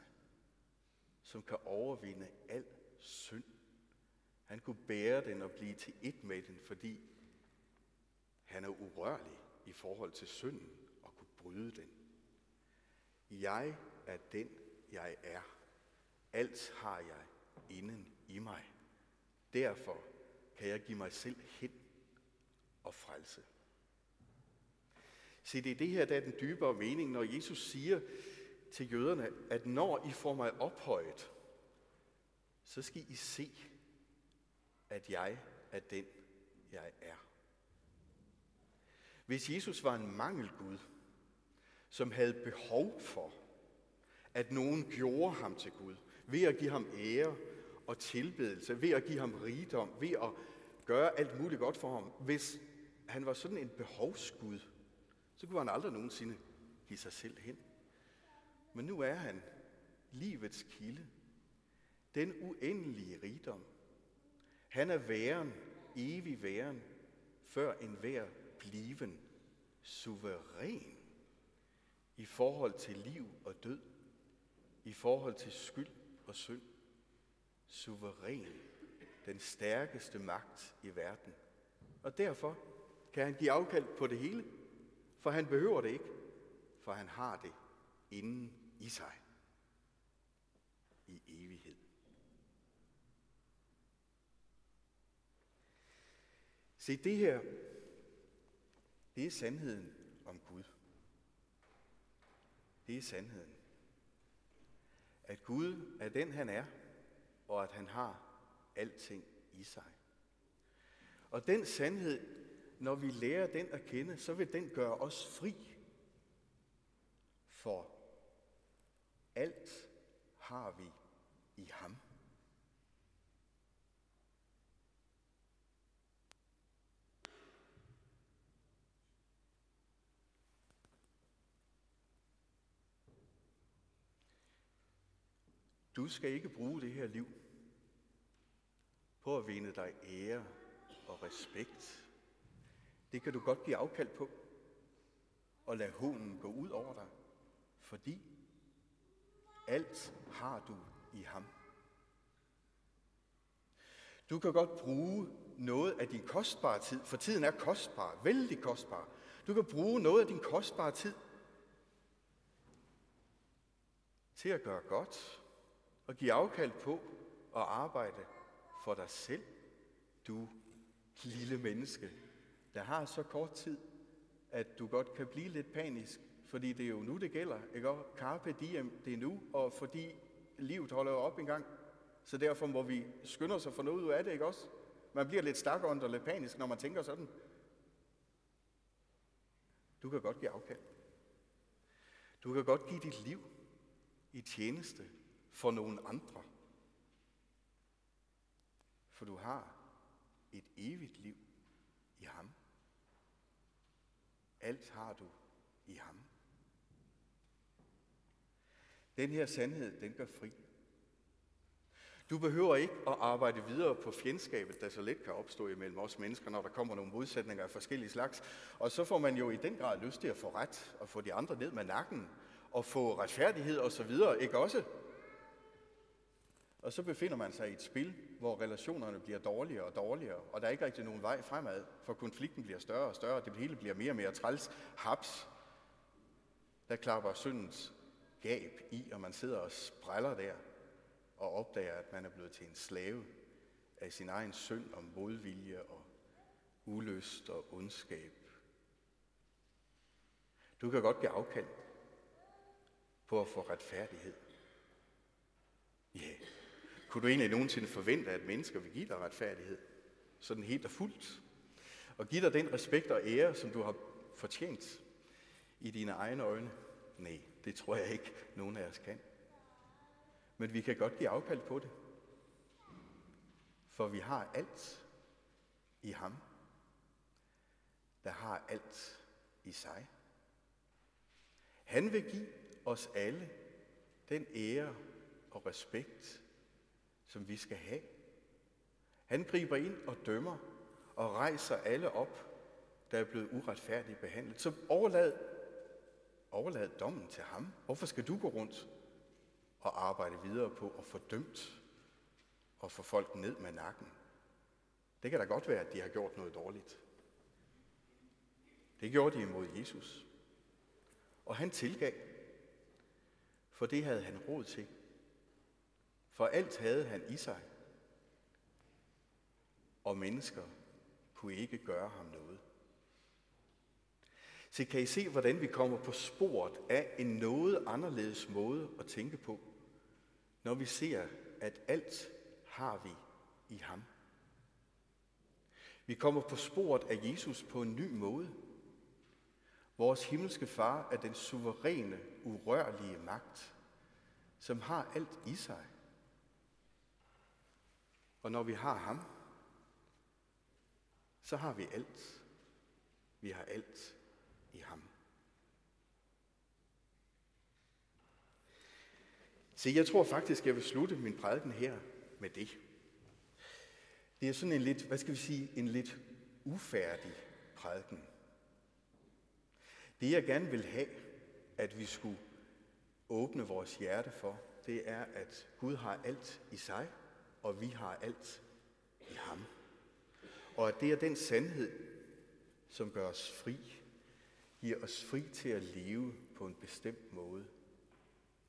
som 1.22 1.42
kan 1.42 1.58
overvinde 1.64 2.28
al 2.48 2.66
synd. 2.98 3.44
Han 4.46 4.60
kunne 4.60 4.86
bære 4.86 5.24
den 5.24 5.42
og 5.42 5.50
blive 5.50 5.74
til 5.74 5.94
et 6.02 6.24
med 6.24 6.42
den, 6.42 6.58
fordi 6.58 7.00
han 8.44 8.64
er 8.64 8.68
urørlig 8.68 9.38
i 9.66 9.72
forhold 9.72 10.12
til 10.12 10.28
synden 10.28 10.70
og 11.02 11.16
kunne 11.16 11.28
bryde 11.36 11.72
den. 11.72 11.90
Jeg 13.30 13.76
er 14.06 14.16
den, 14.16 14.48
jeg 14.92 15.16
er. 15.22 15.42
Alt 16.32 16.72
har 16.76 16.98
jeg 16.98 17.26
inden 17.68 18.14
i 18.28 18.38
mig. 18.38 18.72
Derfor 19.52 20.04
kan 20.56 20.68
jeg 20.68 20.80
give 20.80 20.98
mig 20.98 21.12
selv 21.12 21.40
hen 21.40 21.72
og 22.82 22.94
frelse. 22.94 23.42
Se, 25.42 25.60
det 25.60 25.72
er 25.72 25.76
det 25.76 25.88
her, 25.88 26.04
der 26.04 26.16
er 26.16 26.20
den 26.20 26.34
dybere 26.40 26.74
mening, 26.74 27.10
når 27.10 27.22
Jesus 27.22 27.70
siger 27.70 28.00
til 28.72 28.92
jøderne, 28.92 29.28
at 29.50 29.66
når 29.66 30.06
I 30.08 30.12
får 30.12 30.34
mig 30.34 30.60
ophøjet, 30.60 31.30
så 32.64 32.82
skal 32.82 33.04
I 33.08 33.14
se, 33.14 33.50
at 34.90 35.10
jeg 35.10 35.38
er 35.72 35.80
den, 35.80 36.04
jeg 36.72 36.92
er. 37.00 37.26
Hvis 39.26 39.50
Jesus 39.50 39.84
var 39.84 39.94
en 39.94 40.16
mangelgud, 40.16 40.78
som 41.88 42.10
havde 42.10 42.32
behov 42.32 43.00
for, 43.00 43.34
at 44.34 44.52
nogen 44.52 44.90
gjorde 44.90 45.34
ham 45.34 45.54
til 45.54 45.72
Gud, 45.72 45.96
ved 46.26 46.42
at 46.42 46.58
give 46.58 46.70
ham 46.70 46.86
ære 46.98 47.36
og 47.86 47.98
tilbedelse, 47.98 48.82
ved 48.82 48.90
at 48.90 49.04
give 49.04 49.18
ham 49.18 49.34
rigdom, 49.34 49.90
ved 50.00 50.10
at 50.10 50.30
gøre 50.84 51.18
alt 51.18 51.40
muligt 51.40 51.60
godt 51.60 51.76
for 51.76 51.94
ham. 51.94 52.12
Hvis 52.20 52.58
han 53.06 53.26
var 53.26 53.32
sådan 53.32 53.58
en 53.58 53.68
behovsgud, 53.68 54.58
så 55.40 55.46
kunne 55.46 55.58
han 55.58 55.68
aldrig 55.68 55.92
nogensinde 55.92 56.38
give 56.88 56.98
sig 56.98 57.12
selv 57.12 57.38
hen. 57.38 57.58
Men 58.72 58.84
nu 58.84 59.00
er 59.00 59.14
han 59.14 59.42
livets 60.12 60.66
kilde, 60.70 61.06
den 62.14 62.34
uendelige 62.40 63.20
rigdom. 63.22 63.64
Han 64.68 64.90
er 64.90 64.98
væren, 64.98 65.52
evig 65.96 66.42
væren, 66.42 66.82
før 67.42 67.78
enhver 67.78 68.26
bliven 68.58 69.20
suveræn 69.82 70.96
i 72.16 72.24
forhold 72.24 72.72
til 72.78 72.96
liv 72.96 73.26
og 73.44 73.64
død, 73.64 73.80
i 74.84 74.92
forhold 74.92 75.34
til 75.34 75.52
skyld 75.52 75.90
og 76.26 76.36
synd. 76.36 76.62
Suveræn, 77.66 78.46
den 79.26 79.38
stærkeste 79.38 80.18
magt 80.18 80.74
i 80.82 80.96
verden. 80.96 81.32
Og 82.02 82.18
derfor 82.18 82.58
kan 83.12 83.24
han 83.24 83.34
give 83.34 83.50
afkald 83.50 83.96
på 83.98 84.06
det 84.06 84.18
hele, 84.18 84.59
for 85.20 85.30
han 85.30 85.46
behøver 85.46 85.80
det 85.80 85.88
ikke, 85.88 86.10
for 86.84 86.92
han 86.92 87.08
har 87.08 87.36
det 87.36 87.52
inden 88.10 88.52
i 88.78 88.88
sig 88.88 89.12
i 91.06 91.22
evighed. 91.28 91.76
Se, 96.78 96.96
det 96.96 97.16
her, 97.16 97.40
det 99.14 99.26
er 99.26 99.30
sandheden 99.30 99.94
om 100.26 100.40
Gud. 100.40 100.64
Det 102.86 102.96
er 102.96 103.02
sandheden. 103.02 103.54
At 105.24 105.44
Gud 105.44 105.96
er 106.00 106.08
den, 106.08 106.32
han 106.32 106.48
er, 106.48 106.64
og 107.48 107.62
at 107.62 107.72
han 107.72 107.88
har 107.88 108.22
alting 108.76 109.24
i 109.52 109.62
sig. 109.62 109.84
Og 111.30 111.46
den 111.46 111.66
sandhed, 111.66 112.39
når 112.80 112.94
vi 112.94 113.10
lærer 113.10 113.46
den 113.46 113.66
at 113.70 113.84
kende, 113.84 114.16
så 114.16 114.34
vil 114.34 114.52
den 114.52 114.70
gøre 114.70 114.94
os 114.94 115.26
fri. 115.26 115.54
For 117.48 117.90
alt 119.34 119.90
har 120.38 120.70
vi 120.70 120.84
i 121.56 121.70
ham. 121.72 121.96
Du 135.96 136.08
skal 136.08 136.30
ikke 136.30 136.48
bruge 136.48 136.80
det 136.80 136.92
her 136.92 137.06
liv 137.06 137.26
på 139.22 139.38
at 139.38 139.46
vinde 139.46 139.72
dig 139.74 139.92
ære 140.04 140.44
og 141.06 141.22
respekt. 141.22 142.09
Det 143.12 143.22
kan 143.22 143.32
du 143.32 143.40
godt 143.40 143.64
give 143.64 143.76
afkald 143.76 144.08
på 144.08 144.30
og 145.66 145.76
lade 145.76 145.92
hunden 145.92 146.38
gå 146.42 146.48
ud 146.48 146.68
over 146.68 146.94
dig, 146.94 147.06
fordi 147.82 148.22
alt 149.66 150.14
har 150.32 150.64
du 150.68 150.76
i 151.18 151.22
ham. 151.22 151.44
Du 154.30 154.38
kan 154.38 154.52
godt 154.52 154.78
bruge 154.78 155.28
noget 155.58 156.00
af 156.00 156.08
din 156.08 156.26
kostbare 156.26 156.78
tid, 156.78 157.00
for 157.04 157.16
tiden 157.16 157.44
er 157.44 157.50
kostbar, 157.50 158.20
vældig 158.24 158.62
kostbar. 158.62 159.08
Du 159.46 159.54
kan 159.54 159.64
bruge 159.64 160.00
noget 160.00 160.20
af 160.20 160.26
din 160.26 160.40
kostbare 160.40 160.90
tid 160.90 161.14
til 164.34 164.48
at 164.48 164.62
gøre 164.62 164.82
godt 164.82 165.42
og 166.06 166.16
give 166.16 166.32
afkald 166.32 166.72
på 166.82 166.94
at 167.56 167.62
arbejde 167.62 168.24
for 168.84 168.94
dig 168.94 169.10
selv, 169.10 169.42
du 170.26 170.48
lille 171.22 171.58
menneske, 171.58 172.10
der 172.74 172.82
har 172.82 173.04
så 173.04 173.22
kort 173.22 173.54
tid, 173.54 173.78
at 174.50 174.78
du 174.78 174.86
godt 174.86 175.14
kan 175.14 175.26
blive 175.26 175.48
lidt 175.48 175.72
panisk, 175.72 176.20
fordi 176.46 176.72
det 176.72 176.84
er 176.84 176.90
jo 176.90 177.02
nu, 177.02 177.16
det 177.16 177.32
gælder. 177.32 177.58
Ikke? 177.74 177.90
Og 177.90 178.14
carpe 178.16 178.56
diem, 178.60 179.02
det 179.04 179.12
er 179.12 179.16
nu, 179.16 179.42
og 179.52 179.72
fordi 179.72 180.14
livet 180.58 180.92
holder 180.92 181.12
op 181.12 181.38
en 181.38 181.46
gang. 181.46 181.64
Så 182.24 182.38
derfor 182.38 182.66
må 182.66 182.82
vi 182.82 183.06
skynde 183.24 183.54
os 183.54 183.66
at 183.66 183.72
få 183.72 183.82
noget 183.82 184.02
ud 184.02 184.10
af 184.10 184.24
det, 184.24 184.32
ikke 184.32 184.46
også? 184.46 184.66
Man 185.12 185.28
bliver 185.28 185.42
lidt 185.42 185.56
stakånd 185.56 186.02
og 186.02 186.10
lidt 186.10 186.24
panisk, 186.24 186.58
når 186.58 186.66
man 186.66 186.78
tænker 186.78 187.02
sådan. 187.02 187.28
Du 190.02 190.10
kan 190.10 190.20
godt 190.20 190.40
give 190.40 190.50
afkald. 190.50 190.80
Du 192.44 192.52
kan 192.52 192.64
godt 192.64 192.86
give 192.86 193.00
dit 193.00 193.20
liv 193.24 193.40
i 194.32 194.40
tjeneste 194.40 195.10
for 195.50 195.70
nogle 195.70 196.08
andre. 196.08 196.42
For 199.12 199.24
du 199.24 199.36
har 199.36 199.76
et 200.52 200.64
evigt 200.76 201.18
liv 201.18 201.36
i 202.18 202.24
ham. 202.24 202.50
Alt 204.60 204.90
har 204.90 205.12
du 205.12 205.24
i 205.86 205.94
ham. 205.94 206.16
Den 209.16 209.30
her 209.30 209.46
sandhed, 209.46 210.00
den 210.00 210.12
gør 210.12 210.26
fri. 210.40 210.52
Du 212.30 212.38
behøver 212.38 212.76
ikke 212.76 212.94
at 213.06 213.16
arbejde 213.20 213.64
videre 213.64 213.94
på 213.94 214.12
fjendskabet, 214.12 214.80
der 214.80 214.88
så 214.88 215.02
let 215.02 215.24
kan 215.24 215.32
opstå 215.32 215.68
imellem 215.68 215.98
os 215.98 216.18
mennesker, 216.18 216.50
når 216.50 216.62
der 216.62 216.68
kommer 216.68 216.94
nogle 216.94 217.10
modsætninger 217.10 217.64
af 217.64 217.70
forskellige 217.70 218.10
slags. 218.10 218.42
Og 218.78 218.90
så 218.90 219.04
får 219.04 219.18
man 219.18 219.36
jo 219.36 219.50
i 219.50 219.56
den 219.56 219.76
grad 219.76 220.00
lyst 220.00 220.20
til 220.20 220.28
at 220.28 220.36
få 220.36 220.54
ret 220.54 220.96
og 221.00 221.08
få 221.08 221.20
de 221.20 221.34
andre 221.34 221.56
ned 221.56 221.70
med 221.70 221.84
nakken 221.84 222.28
og 222.70 222.84
få 222.84 223.18
retfærdighed 223.20 223.78
og 223.78 223.92
så 223.92 224.02
videre, 224.02 224.42
ikke 224.42 224.58
også? 224.58 224.84
Og 226.82 226.92
så 226.92 227.02
befinder 227.02 227.36
man 227.36 227.52
sig 227.52 227.70
i 227.70 227.72
et 227.72 227.82
spil, 227.82 228.14
hvor 228.38 228.60
relationerne 228.60 229.20
bliver 229.20 229.38
dårligere 229.38 229.84
og 229.84 229.94
dårligere, 229.94 230.36
og 230.36 230.60
der 230.60 230.66
er 230.66 230.70
ikke 230.70 230.84
rigtig 230.84 231.04
nogen 231.04 231.22
vej 231.22 231.42
fremad, 231.42 231.84
for 232.02 232.14
konflikten 232.14 232.64
bliver 232.64 232.78
større 232.78 233.08
og 233.08 233.14
større, 233.14 233.34
og 233.34 233.44
det 233.44 233.52
hele 233.52 233.76
bliver 233.76 233.94
mere 233.94 234.12
og 234.12 234.16
mere 234.16 234.32
træls. 234.32 234.70
Haps, 234.96 235.48
der 236.88 236.96
klapper 236.96 237.32
syndens 237.34 237.94
gab 238.40 238.80
i, 238.90 239.10
og 239.12 239.20
man 239.20 239.32
sidder 239.32 239.58
og 239.58 239.72
spræller 239.72 240.34
der 240.34 240.54
og 241.36 241.52
opdager, 241.52 241.94
at 241.94 242.12
man 242.12 242.24
er 242.24 242.30
blevet 242.30 242.52
til 242.52 242.66
en 242.66 242.74
slave 242.74 243.24
af 244.00 244.12
sin 244.12 244.28
egen 244.28 244.52
synd 244.52 244.92
og 244.92 245.04
modvilje 245.04 245.82
og 245.82 246.02
ulyst 246.86 247.50
og 247.50 247.74
ondskab. 247.74 248.32
Du 250.80 250.90
kan 250.90 251.02
godt 251.02 251.20
give 251.20 251.30
afkald 251.30 251.66
på 253.26 253.40
at 253.40 253.48
få 253.48 253.60
retfærdighed. 253.60 254.34
Ja, 256.14 256.20
yeah 256.20 256.59
kunne 257.10 257.22
du 257.22 257.28
egentlig 257.28 257.50
nogensinde 257.50 257.88
forvente, 257.88 258.30
at 258.30 258.46
mennesker 258.46 258.80
vil 258.80 258.92
give 258.92 259.08
dig 259.08 259.16
retfærdighed? 259.16 259.78
Sådan 260.40 260.64
helt 260.64 260.84
og 260.84 260.90
fuldt. 260.90 261.42
Og 262.18 262.28
give 262.28 262.42
dig 262.42 262.52
den 262.52 262.72
respekt 262.72 263.10
og 263.10 263.20
ære, 263.24 263.54
som 263.54 263.70
du 263.70 263.82
har 263.82 263.94
fortjent 264.36 265.00
i 265.80 265.90
dine 265.90 266.12
egne 266.12 266.42
øjne? 266.42 266.70
Nej, 267.18 267.40
det 267.64 267.74
tror 267.74 267.96
jeg 267.96 268.06
ikke, 268.06 268.32
nogen 268.56 268.76
af 268.76 268.86
os 268.86 268.98
kan. 268.98 269.18
Men 270.58 270.72
vi 270.72 270.80
kan 270.80 270.96
godt 270.96 271.18
give 271.18 271.28
afkald 271.28 271.60
på 271.60 271.78
det. 271.78 271.90
For 273.90 274.08
vi 274.08 274.18
har 274.18 274.50
alt 274.54 275.06
i 276.02 276.10
ham, 276.10 276.34
der 278.24 278.30
har 278.30 278.64
alt 278.68 279.20
i 279.64 279.72
sig. 279.72 280.08
Han 281.84 282.12
vil 282.12 282.30
give 282.30 282.46
os 282.84 283.10
alle 283.14 283.50
den 284.28 284.46
ære 284.54 284.94
og 285.50 285.66
respekt, 285.66 286.42
som 287.30 287.48
vi 287.48 287.56
skal 287.56 287.76
have. 287.76 288.00
Han 289.26 289.44
griber 289.44 289.76
ind 289.76 289.96
og 290.06 290.16
dømmer 290.26 290.56
og 291.16 291.34
rejser 291.34 291.76
alle 291.76 292.12
op, 292.12 292.46
der 293.10 293.18
er 293.18 293.24
blevet 293.24 293.48
uretfærdigt 293.52 294.20
behandlet. 294.20 294.60
Så 294.60 294.72
overlad, 294.88 295.38
overlad 296.50 296.88
dommen 296.88 297.28
til 297.28 297.42
ham. 297.42 297.72
Hvorfor 297.84 298.06
skal 298.06 298.26
du 298.26 298.38
gå 298.38 298.48
rundt 298.48 298.88
og 299.80 300.08
arbejde 300.08 300.42
videre 300.42 300.70
på 300.70 300.94
at 300.98 301.04
få 301.04 301.18
dømt 301.18 301.80
og 302.78 302.90
få 302.90 303.02
folk 303.02 303.34
ned 303.34 303.56
med 303.56 303.72
nakken? 303.72 304.06
Det 305.22 305.30
kan 305.30 305.40
da 305.40 305.46
godt 305.46 305.68
være, 305.68 305.80
at 305.80 305.92
de 305.92 306.00
har 306.00 306.08
gjort 306.08 306.36
noget 306.36 306.54
dårligt. 306.54 306.98
Det 309.00 309.10
gjorde 309.10 309.36
de 309.36 309.42
imod 309.42 309.68
Jesus. 309.76 310.26
Og 311.46 311.56
han 311.56 311.70
tilgav, 311.70 312.12
for 313.70 313.86
det 313.86 314.04
havde 314.04 314.22
han 314.22 314.38
råd 314.38 314.64
til. 314.64 314.86
For 316.40 316.46
alt 316.46 316.76
havde 316.76 317.04
han 317.04 317.22
i 317.28 317.36
sig. 317.36 317.60
Og 320.04 320.18
mennesker 320.18 320.62
kunne 321.34 321.54
ikke 321.54 321.78
gøre 321.78 322.08
ham 322.08 322.26
noget. 322.26 322.58
Så 324.70 324.84
kan 324.84 325.00
I 325.00 325.06
se, 325.06 325.28
hvordan 325.28 325.60
vi 325.60 325.66
kommer 325.66 325.98
på 325.98 326.12
sporet 326.12 326.72
af 326.90 327.14
en 327.18 327.26
noget 327.26 327.84
anderledes 327.86 328.48
måde 328.48 328.90
at 328.98 329.06
tænke 329.06 329.36
på, 329.36 329.60
når 330.62 330.74
vi 330.74 330.84
ser, 330.84 331.26
at 331.60 331.80
alt 331.88 332.30
har 332.66 333.00
vi 333.04 333.10
i 333.74 333.78
ham. 333.78 334.02
Vi 336.06 336.14
kommer 336.14 336.40
på 336.40 336.56
sporet 336.56 337.04
af 337.10 337.20
Jesus 337.22 337.62
på 337.62 337.82
en 337.82 337.96
ny 337.96 338.10
måde. 338.10 338.54
Vores 339.98 340.24
himmelske 340.24 340.66
far 340.66 341.08
er 341.12 341.16
den 341.16 341.34
suveræne, 341.34 342.20
urørlige 342.44 343.18
magt, 343.18 343.74
som 344.58 344.80
har 344.80 345.12
alt 345.14 345.40
i 345.46 345.54
sig. 345.54 345.86
Og 348.42 348.52
når 348.52 348.62
vi 348.62 348.72
har 348.72 348.98
ham, 348.98 349.20
så 351.42 351.56
har 351.56 351.72
vi 351.72 351.88
alt. 351.92 352.42
Vi 353.40 353.50
har 353.50 353.62
alt 353.62 354.16
i 354.72 354.78
ham. 354.78 355.02
Så 359.74 359.90
jeg 359.90 360.06
tror 360.06 360.24
faktisk, 360.24 360.66
jeg 360.66 360.74
vil 360.74 360.84
slutte 360.84 361.16
min 361.16 361.36
prædiken 361.36 361.72
her 361.72 361.98
med 362.38 362.50
det. 362.50 362.78
Det 364.40 364.48
er 364.48 364.52
sådan 364.52 364.72
en 364.72 364.82
lidt, 364.82 365.02
hvad 365.02 365.18
skal 365.18 365.32
vi 365.32 365.38
sige, 365.38 365.70
en 365.76 365.88
lidt 365.88 366.18
ufærdig 366.64 367.32
prædiken. 367.76 368.24
Det 370.20 370.30
jeg 370.30 370.44
gerne 370.44 370.66
vil 370.66 370.84
have, 370.84 371.08
at 371.76 371.98
vi 371.98 372.04
skulle 372.04 372.38
åbne 373.28 373.62
vores 373.62 373.96
hjerte 373.96 374.30
for, 374.30 374.60
det 374.86 375.08
er, 375.08 375.24
at 375.34 375.68
Gud 375.78 375.96
har 375.96 376.20
alt 376.24 376.62
i 376.70 376.76
sig, 376.76 377.08
og 377.62 377.80
vi 377.80 377.86
har 377.86 378.18
alt 378.22 378.62
i 379.20 379.34
ham. 379.34 379.64
Og 380.76 380.88
at 380.88 381.00
det 381.00 381.12
er 381.12 381.16
den 381.16 381.36
sandhed, 381.36 381.90
som 382.88 383.10
gør 383.10 383.28
os 383.28 383.52
fri, 383.52 384.00
giver 384.80 385.02
os 385.02 385.24
fri 385.24 385.42
til 385.52 385.68
at 385.68 385.82
leve 385.82 386.34
på 386.54 386.66
en 386.66 386.74
bestemt 386.74 387.32
måde, 387.32 387.66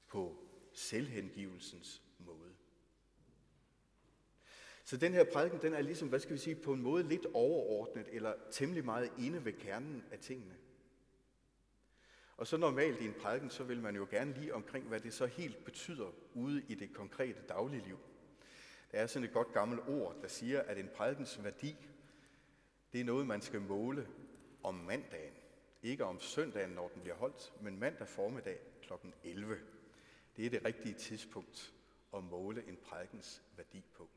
på 0.07 0.37
selvhengivelsens 0.73 2.01
måde. 2.19 2.55
Så 4.83 4.97
den 4.97 5.13
her 5.13 5.23
prædiken, 5.23 5.61
den 5.61 5.73
er 5.73 5.81
ligesom, 5.81 6.07
hvad 6.07 6.19
skal 6.19 6.33
vi 6.33 6.39
sige, 6.39 6.55
på 6.55 6.73
en 6.73 6.81
måde 6.81 7.03
lidt 7.03 7.25
overordnet, 7.33 8.07
eller 8.11 8.33
temmelig 8.51 8.85
meget 8.85 9.11
inde 9.19 9.45
ved 9.45 9.53
kernen 9.53 10.03
af 10.11 10.19
tingene. 10.19 10.57
Og 12.37 12.47
så 12.47 12.57
normalt 12.57 13.01
i 13.01 13.05
en 13.05 13.13
prædiken, 13.13 13.49
så 13.49 13.63
vil 13.63 13.81
man 13.81 13.95
jo 13.95 14.07
gerne 14.11 14.33
lige 14.33 14.53
omkring, 14.53 14.87
hvad 14.87 14.99
det 14.99 15.13
så 15.13 15.25
helt 15.25 15.65
betyder 15.65 16.11
ude 16.33 16.63
i 16.67 16.75
det 16.75 16.93
konkrete 16.93 17.41
dagligliv. 17.49 17.97
Der 18.91 18.99
er 18.99 19.07
sådan 19.07 19.27
et 19.27 19.33
godt 19.33 19.53
gammelt 19.53 19.81
ord, 19.87 20.15
der 20.21 20.27
siger, 20.27 20.61
at 20.61 20.77
en 20.77 20.89
prædikens 20.95 21.43
værdi, 21.43 21.75
det 22.93 23.01
er 23.01 23.05
noget, 23.05 23.27
man 23.27 23.41
skal 23.41 23.61
måle 23.61 24.07
om 24.63 24.75
mandagen. 24.75 25.33
Ikke 25.83 26.05
om 26.05 26.19
søndagen, 26.19 26.69
når 26.69 26.87
den 26.87 27.01
bliver 27.01 27.15
holdt, 27.15 27.53
men 27.61 27.79
mandag 27.79 28.07
formiddag 28.07 28.59
kl. 28.81 28.93
11. 29.23 29.59
Det 30.37 30.45
er 30.45 30.49
det 30.49 30.65
rigtige 30.65 30.95
tidspunkt 30.95 31.73
at 32.13 32.23
måle 32.23 32.67
en 32.67 32.77
prædikens 32.77 33.43
værdi 33.57 33.83
på. 33.93 34.09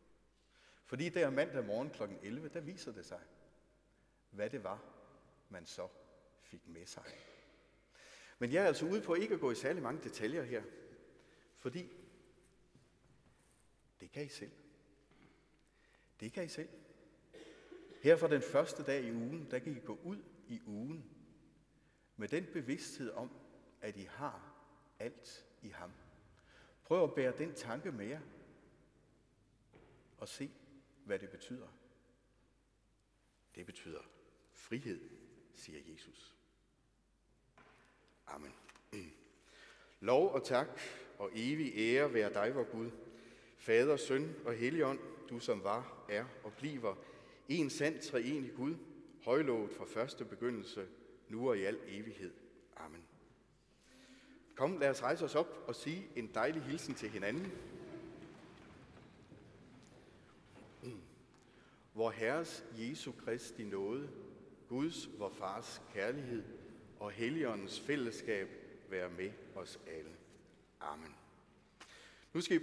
Fordi 0.87 1.09
der 1.09 1.31
mandag 1.31 1.65
morgen 1.65 1.91
kl. 1.91 2.03
11, 2.23 2.49
der 2.49 2.61
viser 2.61 2.93
det 2.93 3.07
sig, 3.07 3.21
hvad 4.31 4.51
det 4.51 4.65
var, 4.65 4.83
man 5.49 5.67
så 5.67 5.89
fik 6.43 6.69
med 6.69 6.87
sig. 6.87 7.05
Men 8.39 8.53
jeg 8.53 8.63
er 8.63 8.67
altså 8.67 8.87
ude 8.87 9.03
på 9.03 9.15
ikke 9.15 9.35
at 9.35 9.41
gå 9.41 9.51
i 9.51 9.55
særlig 9.55 9.83
mange 9.83 10.03
detaljer 10.03 10.43
her, 10.43 10.63
fordi 11.57 11.97
det 14.01 14.11
kan 14.13 14.25
I 14.25 14.29
selv. 14.29 14.51
Det 16.21 16.33
kan 16.33 16.45
I 16.45 16.49
selv. 16.49 16.69
Her 18.03 18.17
fra 18.17 18.29
den 18.29 18.43
første 18.43 18.83
dag 18.83 19.05
i 19.05 19.13
ugen, 19.13 19.51
der 19.51 19.59
kan 19.59 19.77
I 19.77 19.81
gå 19.81 19.99
ud 20.05 20.23
i 20.49 20.61
ugen 20.67 21.11
med 22.17 22.29
den 22.29 22.47
bevidsthed 22.53 23.11
om, 23.11 23.31
at 23.81 23.97
I 23.97 24.03
har 24.03 24.55
alt 24.99 25.47
i 25.63 25.69
ham. 25.69 25.93
Prøv 26.85 27.05
at 27.05 27.15
bære 27.15 27.39
den 27.39 27.55
tanke 27.55 27.93
med 27.93 28.07
jer 28.07 28.21
og 30.19 30.29
se, 30.29 30.51
hvad 31.05 31.19
det 31.19 31.31
betyder. 31.31 31.69
Det 33.55 33.67
betyder 33.67 34.01
frihed, 34.53 35.01
siger 35.55 35.79
Jesus. 35.93 36.37
Amen. 38.27 38.55
Lov 40.01 40.33
og 40.33 40.45
tak 40.45 40.81
og 41.19 41.31
evig 41.35 41.73
ære 41.77 42.15
være 42.15 42.33
dig, 42.33 42.55
vor 42.55 42.65
Gud, 42.65 42.91
Fader, 43.57 43.97
Søn 43.97 44.35
og 44.45 44.55
Helligånd, 44.55 44.99
du 45.31 45.39
som 45.39 45.65
var, 45.65 46.05
er 46.09 46.25
og 46.45 46.53
bliver 46.53 46.95
en 47.49 47.71
sand 47.71 48.01
treenig 48.01 48.53
Gud, 48.57 48.75
højlovet 49.25 49.71
fra 49.71 49.85
første 49.85 50.25
begyndelse, 50.25 50.87
nu 51.29 51.49
og 51.49 51.59
i 51.59 51.65
al 51.65 51.79
evighed. 51.87 52.33
Amen. 52.77 53.05
Kom, 54.55 54.79
lad 54.79 54.91
os 54.91 55.03
rejse 55.03 55.25
os 55.25 55.35
op 55.35 55.65
og 55.67 55.75
sige 55.75 56.09
en 56.17 56.31
dejlig 56.35 56.63
hilsen 56.63 56.95
til 56.95 57.09
hinanden. 57.09 57.53
Vor 61.95 62.11
Herres 62.11 62.65
Jesu 62.79 63.13
Kristi 63.13 63.65
nåde, 63.65 64.11
Guds, 64.69 65.19
vor 65.19 65.29
Fars 65.29 65.83
kærlighed 65.93 66.45
og 67.01 67.11
Helligåndens 67.11 67.81
fællesskab 67.81 68.49
være 68.91 69.11
med 69.11 69.31
os 69.55 69.81
alle. 69.87 70.11
Amen. 70.81 71.15
Nu 72.33 72.41
skal 72.41 72.57
I 72.57 72.59
bare 72.59 72.63